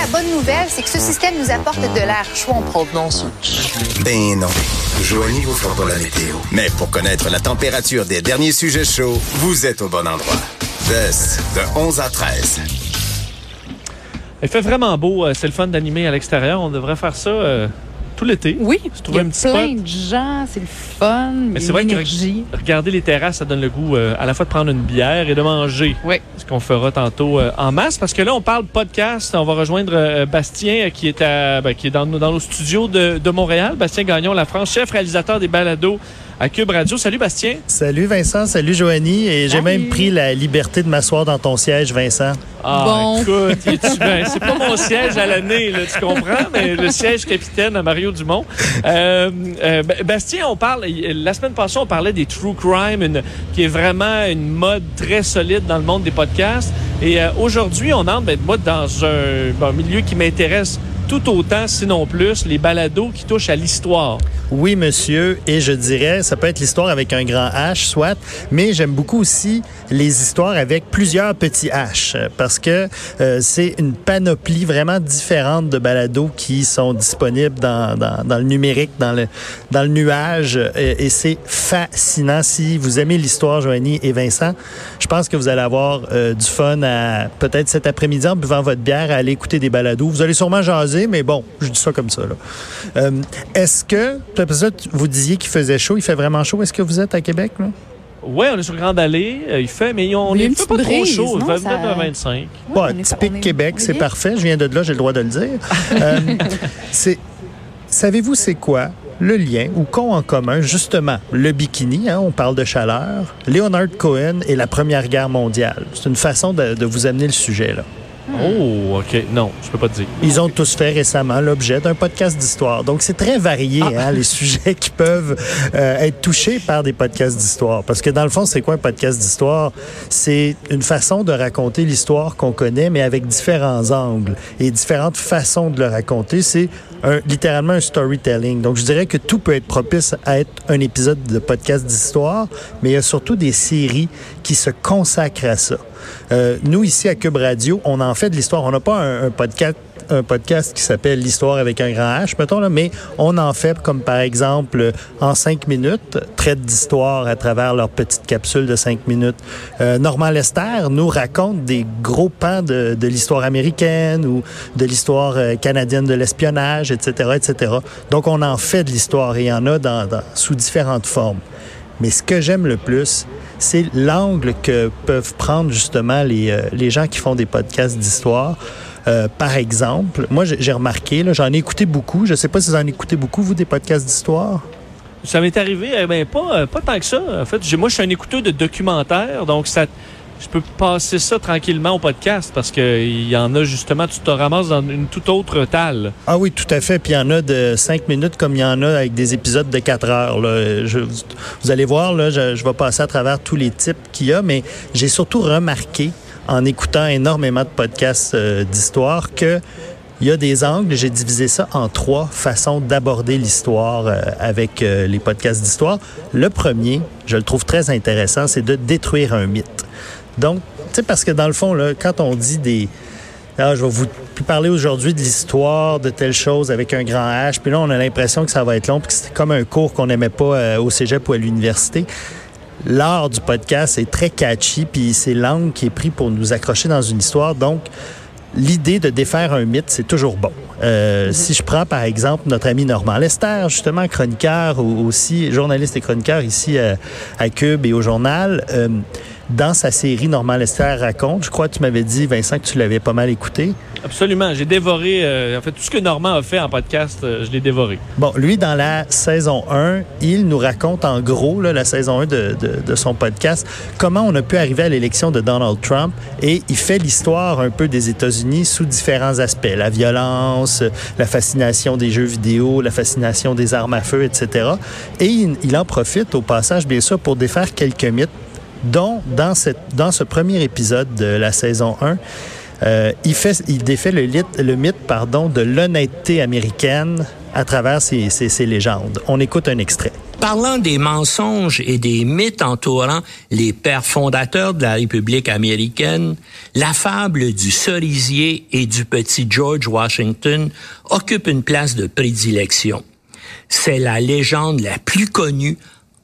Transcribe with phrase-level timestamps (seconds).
[0.00, 3.26] la bonne nouvelle, c'est que ce système nous apporte de l'air chaud en provenance.
[4.04, 4.48] Ben non.
[5.02, 6.36] Joignez vous fera pas la météo.
[6.52, 10.36] Mais pour connaître la température des derniers sujets chauds, vous êtes au bon endroit.
[10.88, 12.60] Best de 11 à 13.
[14.42, 15.26] Il fait vraiment beau.
[15.26, 16.60] euh, C'est le fun d'animer à l'extérieur.
[16.62, 17.68] On devrait faire ça euh,
[18.20, 18.54] tout l'été.
[18.60, 19.82] Oui, Se il y a un petit plein spot.
[19.82, 21.94] de gens, c'est le fun, Mais c'est vrai que
[22.56, 25.26] regarder les terrasses, ça donne le goût euh, à la fois de prendre une bière
[25.30, 25.96] et de manger.
[26.04, 26.16] Oui.
[26.36, 27.96] Ce qu'on fera tantôt euh, en masse.
[27.96, 29.34] Parce que là, on parle podcast.
[29.34, 32.40] On va rejoindre euh, Bastien qui est, à, ben, qui est dans, nos- dans nos
[32.40, 33.74] studios de, de Montréal.
[33.76, 35.98] Bastien Gagnon, la France, chef réalisateur des balados
[36.42, 36.96] à Cube Radio.
[36.96, 37.56] Salut Bastien.
[37.66, 39.28] Salut Vincent, salut Joanie.
[39.28, 42.32] Et j'ai même pris la liberté de m'asseoir dans ton siège, Vincent.
[42.64, 43.20] Ah, Bon.
[43.22, 43.58] écoute?
[43.62, 48.10] C'est pas mon siège à l'année, là, tu comprends, mais le siège capitaine à Mario
[48.10, 48.46] Dumont.
[48.86, 49.30] Euh,
[49.62, 53.22] euh, Bastien, on parle, la semaine passée, on parlait des true crime, une-
[53.54, 56.72] qui est vraiment une mode très solide dans le monde des podcasts.
[57.02, 60.78] Et euh, aujourd'hui, on entre, ben, moi, dans un, bon, milieu qui m'intéresse
[61.08, 64.18] tout autant, sinon plus, les balados qui touchent à l'histoire.
[64.52, 68.16] Oui, monsieur, et je dirais, ça peut être l'histoire avec un grand H, soit,
[68.52, 72.88] mais j'aime beaucoup aussi les histoires avec plusieurs petits H, parce que
[73.20, 77.96] euh, c'est une panoplie vraiment différente de balados qui sont disponibles dans,
[78.28, 82.44] le numérique, dans le, nuage, et, et c'est fascinant.
[82.44, 84.54] Si vous aimez l'histoire, Joanie et Vincent,
[85.00, 86.89] je pense que vous allez avoir euh, du fun à
[87.38, 90.08] peut-être cet après-midi en buvant votre bière, à aller écouter des balados.
[90.08, 92.22] Vous allez sûrement jaser, mais bon, je dis ça comme ça.
[92.96, 93.10] Euh,
[93.54, 94.18] Est-ce que,
[94.92, 96.62] vous disiez qu'il faisait chaud, il fait vraiment chaud.
[96.62, 97.52] Est-ce que vous êtes à Québec?
[97.58, 97.66] Là?
[98.22, 100.48] Ouais, on est sur Grande Allée, euh, il fait, mais on Il y a est
[100.50, 102.48] une fait pas trop chaud, non, 29 ça- à 25.
[102.76, 104.34] Ouais, typique est- Québec, c'est parfait.
[104.36, 105.48] Je viens de là, j'ai le droit de le dire.
[105.92, 106.18] Euh,
[106.92, 107.18] c'est,
[107.86, 108.90] savez-vous c'est quoi?
[109.20, 113.88] Le lien ou qu'ont en commun justement le bikini, hein, on parle de chaleur, Leonard
[113.98, 115.86] Cohen et la Première Guerre mondiale.
[115.94, 117.84] C'est une façon de, de vous amener le sujet là.
[118.42, 119.24] Oh, OK.
[119.32, 120.06] Non, je peux pas te dire.
[120.22, 122.84] Ils ont tous fait récemment l'objet d'un podcast d'histoire.
[122.84, 125.36] Donc, c'est très varié, hein, les sujets qui peuvent
[125.74, 127.84] euh, être touchés par des podcasts d'histoire.
[127.84, 129.72] Parce que dans le fond, c'est quoi un podcast d'histoire?
[130.08, 135.68] C'est une façon de raconter l'histoire qu'on connaît, mais avec différents angles et différentes façons
[135.70, 136.40] de le raconter.
[136.42, 136.68] C'est
[137.02, 138.62] un- littéralement un storytelling.
[138.62, 142.46] Donc, je dirais que tout peut être propice à être un épisode de podcast d'histoire,
[142.82, 144.08] mais il y a surtout des séries
[144.42, 145.76] qui se consacrent à ça.
[146.32, 148.64] Euh, nous, ici à Cube Radio, on en fait de l'histoire.
[148.64, 152.90] On n'a pas un, podcast qui s'appelle L'histoire avec un grand H, mettons, là, mais
[153.16, 154.90] on en fait comme par exemple
[155.20, 159.36] en cinq minutes, traite d'histoire à travers leur petite capsule de cinq minutes.
[159.80, 164.42] Euh, Normand Lester nous raconte des gros pans de, l'histoire américaine ou
[164.76, 167.74] de l'histoire euh, canadienne de l'espionnage, etc., etc.
[168.10, 171.38] Donc on en fait de l'histoire et il y en a dans- sous différentes formes.
[172.00, 173.26] Mais ce que j'aime le plus,
[173.60, 178.56] c'est l'angle que peuvent prendre justement les, euh, les gens qui font des podcasts d'histoire.
[179.06, 182.26] Euh, par exemple, moi j'ai remarqué, j'en ai écouté beaucoup.
[182.26, 184.62] Je ne sais pas si vous en écoutez beaucoup, vous, des podcasts d'histoire?
[185.22, 187.20] Ça m'est arrivé, eh ben, pas, euh, pas tant que ça.
[187.42, 189.84] En fait, moi, je suis un écouteur de documentaires, donc ça,
[190.40, 194.30] je peux passer ça tranquillement au podcast parce qu'il y en a justement, tu te
[194.30, 196.12] ramasses dans une toute autre talle.
[196.26, 196.98] Ah oui, tout à fait.
[196.98, 199.34] Puis il y en a de cinq minutes comme il y en a avec des
[199.34, 200.40] épisodes de quatre heures.
[200.40, 200.86] là.
[200.86, 204.28] Je- vous allez voir, là, je, je vais passer à travers tous les types qu'il
[204.28, 204.62] y a, mais
[204.94, 206.10] j'ai surtout remarqué
[206.48, 209.60] en écoutant énormément de podcasts euh, d'histoire que
[210.22, 210.94] il y a des angles.
[210.96, 215.98] J'ai divisé ça en trois façons d'aborder l'histoire euh, avec euh, les podcasts d'histoire.
[216.32, 219.84] Le premier, je le trouve très intéressant, c'est de détruire un mythe.
[220.40, 222.88] Donc, tu sais, parce que dans le fond, là, quand on dit des,
[223.58, 224.06] ah, je vais vous
[224.46, 227.60] parler aujourd'hui de l'histoire de telle chose avec un grand H.
[227.60, 229.64] Puis là, on a l'impression que ça va être long, puis que c'est comme un
[229.64, 232.06] cours qu'on n'aimait pas euh, au cégep ou à l'université.
[232.86, 236.88] L'art du podcast est très catchy, puis c'est l'angle qui est pris pour nous accrocher
[236.88, 237.54] dans une histoire.
[237.54, 237.82] Donc,
[238.54, 240.52] l'idée de défaire un mythe, c'est toujours bon.
[240.82, 245.96] Euh, Si je prends, par exemple, notre ami Normand Lester, justement chroniqueur ou aussi journaliste
[245.98, 246.94] et chroniqueur ici euh,
[247.38, 248.88] à Cube et au journal, euh,
[249.56, 252.78] dans sa série Normand Lester raconte, je crois que tu m'avais dit, Vincent, que tu
[252.78, 253.72] l'avais pas mal écouté.
[254.04, 254.54] Absolument.
[254.54, 257.50] J'ai dévoré, euh, en fait, tout ce que Normand a fait en podcast, euh, je
[257.50, 257.98] l'ai dévoré.
[258.16, 262.26] Bon, lui, dans la saison 1, il nous raconte en gros, là, la saison 1
[262.26, 263.66] de, de- de son podcast,
[263.98, 267.70] comment on a pu arriver à l'élection de Donald Trump et il fait l'histoire un
[267.70, 269.68] peu des États-Unis sous différents aspects.
[269.76, 270.82] La violence,
[271.18, 274.70] la fascination des jeux vidéo, la fascination des armes à feu, etc.
[275.18, 278.30] Et il, il en profite au passage, bien sûr, pour défaire quelques mythes,
[278.84, 282.18] dont dans, cette, dans ce premier épisode de la saison 1,
[282.82, 284.26] euh, il, fait, il défait le,
[284.58, 289.20] le mythe pardon, de l'honnêteté américaine à travers ses, ses- ses légendes.
[289.28, 290.12] On écoute un extrait.
[290.40, 296.36] Parlant des mensonges et des mythes entourant les pères fondateurs de la République américaine,
[296.74, 300.70] la fable du cerisier et du petit George Washington
[301.10, 303.04] occupe une place de prédilection.
[303.68, 305.76] C'est la légende la plus connue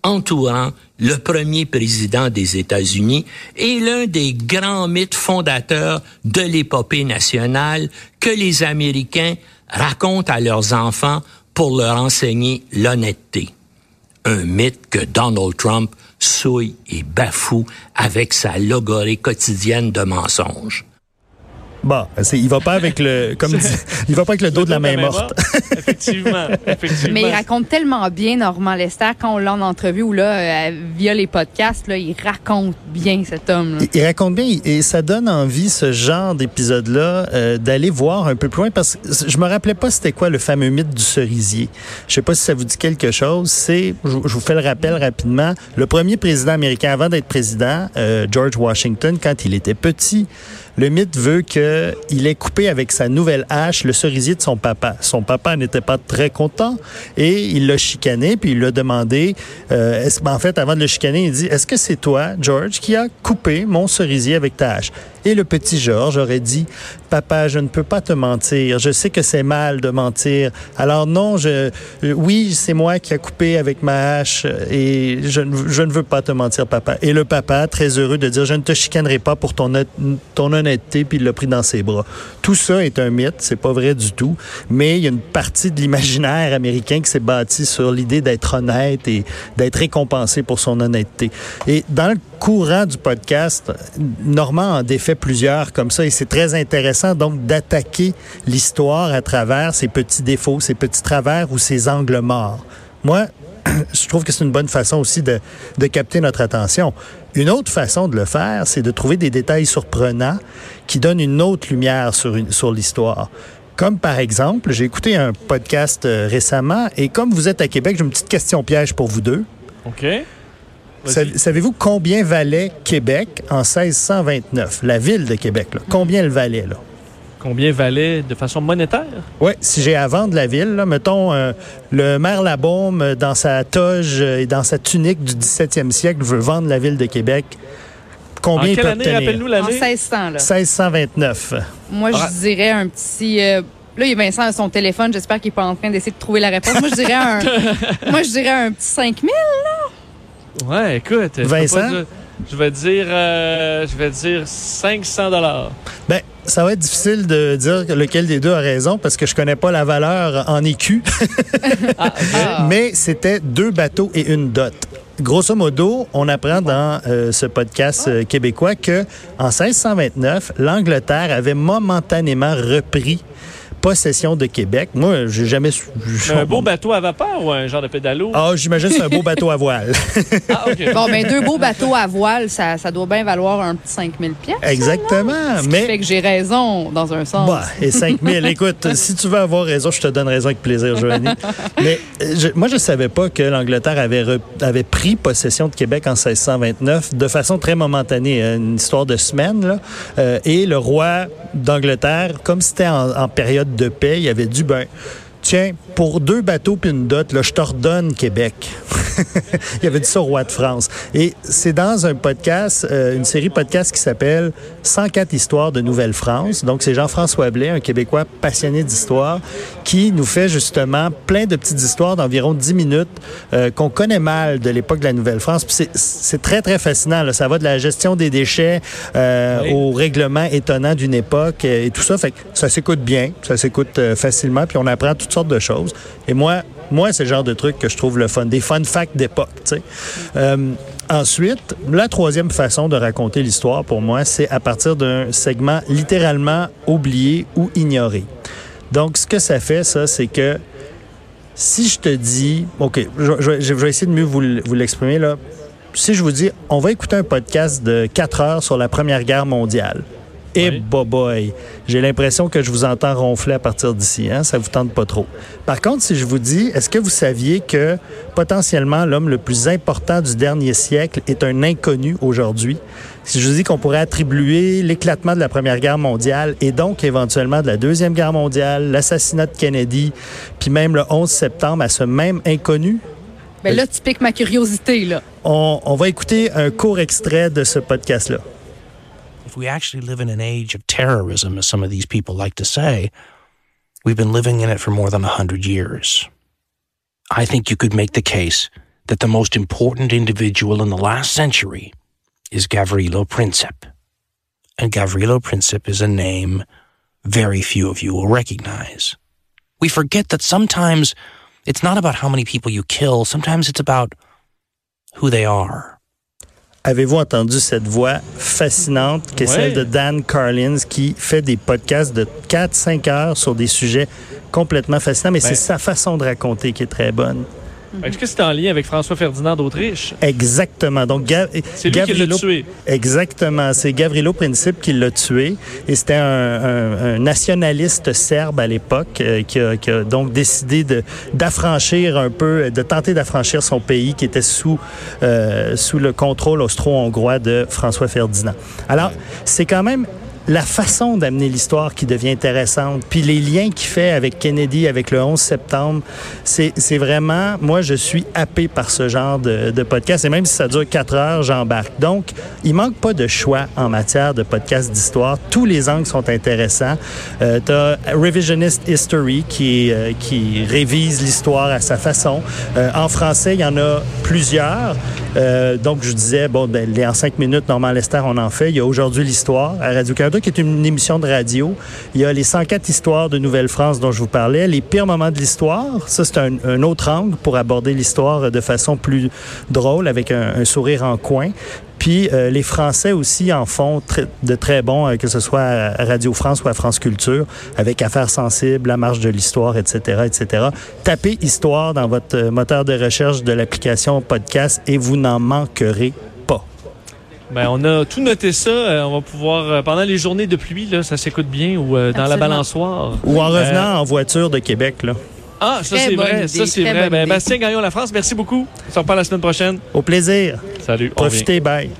[0.06, 3.26] entourant le premier président des États-Unis
[3.56, 9.35] et l'un des grands mythes fondateurs de l'épopée nationale que les Américains
[9.69, 11.23] racontent à leurs enfants
[11.55, 13.50] pour leur enseigner l'honnêteté.
[14.25, 20.85] Un mythe que Donald Trump souille et bafoue avec sa logorée quotidienne de mensonges.
[21.82, 23.67] Bon, il va pas avec le, comme dit,
[24.08, 25.32] il va pas avec le dos de la main morte.
[25.76, 27.14] effectivement, effectivement.
[27.14, 30.81] Mais il raconte tellement bien Normand Lester quand on l'a en entrevue ou là, euh,
[30.96, 33.78] via les podcasts, là, il raconte bien cet homme.
[33.94, 38.49] Il, raconte bien et ça donne envie ce genre d'épisode-là euh, d'aller voir un peu
[38.49, 41.69] plus loin parce que je me rappelais pas c'était quoi le fameux mythe du cerisier.
[42.08, 43.50] Je sais pas si ça vous dit quelque chose.
[43.50, 48.26] C'est, je, vous fais le rappel rapidement, le premier président américain avant d'être président, euh,
[48.31, 50.26] George Washington, quand il était petit.
[50.78, 54.96] Le mythe veut qu'il ait coupé avec sa nouvelle hache le cerisier de son papa.
[55.00, 56.76] Son papa n'était pas très content
[57.17, 59.34] et il l'a chicané, puis il lui a demandé,
[59.73, 62.81] euh, ben, en fait, avant de le chicaner, il dit, est-ce que c'est toi, George,
[62.81, 64.93] qui a coupé mon cerisier avec ta hache?
[65.26, 66.67] Et le petit George aurait dit,
[67.11, 68.78] papa, je ne peux pas te mentir.
[68.78, 70.52] Je sais que c'est mal de mentir.
[70.76, 75.40] Alors non, je, euh, oui, c'est moi qui a coupé avec ma hache et je,
[75.67, 76.96] je, ne veux pas te mentir, papa.
[77.02, 79.73] Et le papa, très heureux de dire, je ne te chicanerai pas pour ton,
[80.37, 82.06] ton honnêteté, puis il l'a pris dans ses bras.
[82.40, 84.37] Tout ça est un mythe, c'est pas vrai du tout,
[84.70, 88.55] mais il y a une partie de l'imaginaire américain qui s'est bâti sur l'idée d'être
[88.55, 89.25] honnête et
[89.56, 91.32] d'être récompensé pour son honnêteté.
[91.67, 93.72] Et dans le courant du podcast,
[94.24, 98.14] Normand en défait plusieurs comme ça et c'est très intéressant donc d'attaquer
[98.46, 102.64] l'histoire à travers ses petits défauts, ses petits travers ou ses angles morts.
[103.04, 103.26] Moi,
[103.92, 105.40] je trouve que c'est une bonne façon aussi de,
[105.78, 106.92] de, capter notre attention.
[107.34, 110.38] Une autre façon de le faire, c'est de trouver des détails surprenants
[110.86, 113.30] qui donnent une autre lumière sur, sur l'histoire.
[113.76, 117.96] Comme par exemple, j'ai écouté un podcast euh, récemment et comme vous êtes à Québec,
[117.98, 119.44] j'ai une petite question piège pour vous deux.
[119.84, 120.06] OK.
[121.06, 125.69] Savez-vous combien valait Québec en 1629, la ville de Québec?
[125.75, 125.81] Là?
[125.88, 126.67] Combien elle valait?
[126.69, 126.76] Là?
[127.38, 129.05] Combien valait de façon monétaire?
[129.41, 131.53] Oui, si j'ai à vendre la ville, là, mettons, euh,
[131.93, 136.38] le maire Labaume, euh, dans sa toge et dans sa tunique du 17e siècle, veut
[136.41, 137.44] vendre la ville de Québec.
[138.43, 139.19] Combien en il quelle peut année, obtenir?
[139.20, 139.64] rappelle-nous l'année?
[139.64, 140.31] En 1600, là.
[140.32, 141.55] 1629.
[141.93, 142.29] Moi, je Ah.
[142.41, 143.41] dirais un petit...
[143.41, 143.62] euh,
[143.99, 145.11] Là, il y a Vincent à son téléphone.
[145.11, 146.79] J'espère qu'il n'est pas en train d'essayer de trouver la réponse.
[146.81, 147.38] Moi, je dirais un,
[148.11, 149.31] moi, je dirais un petit 5000.
[150.64, 151.38] Ouais, écoute.
[151.38, 152.05] Vincent?
[152.50, 155.70] Je vais dire, euh, je vais dire 500 dollars.
[156.08, 159.35] Ben, ça va être difficile de dire lequel des deux a raison parce que je
[159.35, 161.03] connais pas la valeur en écu.
[162.69, 164.75] Mais c'était deux bateaux et une dot.
[165.20, 169.06] Grosso modo, on apprend dans euh, ce podcast euh, québécois que
[169.38, 173.25] en 1629, l'Angleterre avait momentanément repris
[173.90, 174.88] possession de Québec.
[174.94, 175.84] Moi, j'ai jamais su-
[176.34, 178.32] Un beau bateau à vapeur ou un genre de pédalo?
[178.34, 179.92] Ah, j'imagine que c'est un beau bateau à voile.
[180.48, 180.92] Ah, OK.
[180.92, 184.32] Bon, ben deux beaux bateaux à voile, ça, ça doit bien valoir un petit 5000
[184.32, 184.56] pièces.
[184.62, 185.32] Exactement.
[185.58, 187.48] Ce qui Mais fait que j'ai raison dans un sens.
[187.48, 188.44] Bah, et 5 000.
[188.46, 191.28] Écoute, si tu veux avoir raison, je te donne raison avec plaisir, Joanie.
[191.82, 195.74] Mais je- moi, je ne savais pas que l'Angleterre avait, re- avait pris possession de
[195.76, 199.64] Québec en 1629 de façon très momentanée, hein, une histoire de semaine.
[199.64, 199.78] Là.
[200.18, 201.26] Euh, et le roi
[201.62, 204.86] d'Angleterre, comme c'était en, période de paix, il avait dit, ben,
[205.43, 208.55] tiens, pour deux bateaux puis une dot, là, je t'ordonne Québec.
[209.82, 210.89] il avait dit ça au roi de France.
[211.15, 214.53] Et c'est dans un podcast, euh, une série podcast qui s'appelle
[214.86, 216.64] 104 histoires de Nouvelle-France.
[216.64, 219.40] Donc, c'est Jean-François Blais, un Québécois passionné d'histoire,
[219.84, 223.08] qui nous fait justement plein de petites histoires d'environ 10 minutes
[223.52, 225.64] euh, qu'on connaît mal de l'époque de la Nouvelle-France.
[225.64, 227.22] Puis c'est- très, très fascinant.
[227.22, 227.32] là.
[227.32, 228.81] Ça va de la gestion des déchets
[229.14, 229.72] euh, Oui.
[229.72, 232.16] au règlement étonnant d'une époque et tout ça.
[232.19, 235.58] Fait que ça s'écoute bien, ça s'écoute euh, facilement, puis on apprend toutes sortes de
[235.58, 235.93] choses.
[236.28, 238.84] Et moi, moi, c'est le genre de truc que je trouve le fun, des fun
[238.84, 239.48] facts d'époque.
[240.36, 240.72] Euh,
[241.10, 246.69] ensuite, la troisième façon de raconter l'histoire pour moi, c'est à partir d'un segment littéralement
[246.86, 248.24] oublié ou ignoré.
[248.93, 250.58] Donc, ce que ça fait, ça, c'est que
[251.55, 255.36] si je te dis, OK, je, vais essayer de mieux vous l'exprimer là.
[255.94, 259.24] Si je vous dis, on va écouter un podcast de 4 heures sur la Première
[259.24, 260.05] Guerre mondiale.
[260.56, 260.82] Et Oui.
[261.06, 261.53] boy,
[261.86, 264.31] j'ai l'impression que je vous entends ronfler à partir d'ici.
[264.31, 264.43] Hein?
[264.43, 265.27] Ça vous tente pas trop.
[265.67, 267.98] Par contre, si je vous dis, est-ce que vous saviez que
[268.34, 272.79] potentiellement l'homme le plus important du dernier siècle est un inconnu aujourd'hui?
[273.25, 277.05] Si je vous dis qu'on pourrait attribuer l'éclatement de la Première Guerre mondiale et donc
[277.05, 280.13] éventuellement de la Deuxième Guerre mondiale, l'assassinat de Kennedy,
[280.58, 282.98] puis même le 11 septembre à ce même inconnu,
[283.65, 285.22] Ben là, tu piques ma curiosité, là.
[285.44, 288.39] On, on va écouter un court extrait de ce podcast-là.
[289.56, 292.56] If we actually live in an age of terrorism, as some of these people like
[292.56, 293.10] to say,
[294.05, 296.29] we've been living in it for more than a hundred years.
[297.31, 298.69] I think you could make the case
[299.06, 301.94] that the most important individual in the last century
[302.51, 303.91] is Gavrilo Princip.
[304.77, 306.63] And Gavrilo Princip is a name
[307.25, 309.17] very few of you will recognize.
[309.81, 311.15] We forget that sometimes
[311.65, 314.15] it's not about how many people you kill, sometimes it's about
[315.15, 315.95] who they are.
[316.86, 319.55] Avez-vous entendu cette voix fascinante qui est Ouais.
[319.55, 324.06] celle de Dan Carlins qui fait des podcasts de 4-5 heures sur des sujets
[324.52, 327.43] complètement fascinants, mais Ben- c'est sa façon de raconter qui est très bonne.
[328.05, 330.15] Est-ce que c'est en lien avec François Ferdinand d'Autriche?
[330.22, 331.06] Exactement.
[331.06, 332.65] Donc, Ga- C'est lui qui l'a Gavrilo- tué.
[332.86, 333.72] Exactement.
[333.72, 335.56] C'est Gavrilo Princip qui l'a tué.
[335.88, 340.32] Et c'était un, un- un nationaliste serbe à l'époque euh, qui, a, qui a donc
[340.32, 340.84] décidé
[341.34, 344.79] d'affranchir un peu, de tenter d'affranchir son pays qui était sous
[345.22, 348.55] euh, sous le contrôle austro-hongrois de François Ferdinand.
[348.88, 349.12] Alors,
[349.44, 350.06] c'est quand même
[350.48, 355.10] la façon d'amener l'histoire qui devient intéressante, puis les liens qu'il fait avec Kennedy, avec
[355.10, 356.03] le 11 septembre,
[356.44, 360.24] c'est vraiment, moi, je suis happé par ce genre de, de podcast.
[360.24, 361.93] Et même si ça dure quatre heures, j'embarque.
[361.98, 362.26] Donc,
[362.65, 365.38] il manque pas de choix en matière de podcast d'histoire.
[365.50, 366.96] Tous les angles sont intéressants.
[367.43, 367.72] Euh, tu
[368.15, 372.43] Revisionist History qui, euh, qui révise l'histoire à sa façon.
[372.76, 374.96] Euh, en français, il y en a plusieurs.
[375.36, 378.70] Euh, donc, je disais, bon, ben, les en cinq minutes, Normand Lester, on en fait.
[378.70, 381.74] Il y a aujourd'hui l'histoire à Radio-Canada, qui est une émission de radio.
[382.14, 384.66] Il y a les 104 histoires de Nouvelle-France dont je vous parlais.
[384.66, 388.96] Les pires moments de l'histoire, ça, c'est un, autre angle pour aborder l'histoire de façon
[388.96, 389.31] plus
[389.70, 391.50] drôle, avec un, sourire en coin.
[391.98, 394.02] Puis euh, les Français aussi en font
[394.43, 398.02] de très bons, euh, que ce soit à Radio France ou à France Culture, avec
[398.02, 400.69] Affaires sensibles, La marche de l'histoire, etc., etc.
[401.05, 406.12] Tapez Histoire dans votre euh, moteur de recherche de l'application podcast et vous n'en manquerez.
[407.50, 408.70] Ben, on a tout noté ça.
[408.70, 411.96] Euh, on va pouvoir, euh, pendant les journées de pluie, là, ça s'écoute bien, ou
[411.96, 413.12] euh, dans la balançoire.
[413.24, 415.12] Ou en Euh, revenant en voiture de Québec, là.
[415.60, 416.38] Ah, ça c'est vrai.
[416.38, 417.08] idée, Ça c'est vrai.
[417.08, 417.26] Ben.
[417.29, 418.67] Bastien Gagnon, la France, merci beaucoup.
[418.88, 419.79] On se reparle la semaine prochaine.
[419.94, 420.58] Au plaisir.
[420.84, 421.10] Salut.
[421.10, 421.91] Profitez, bye.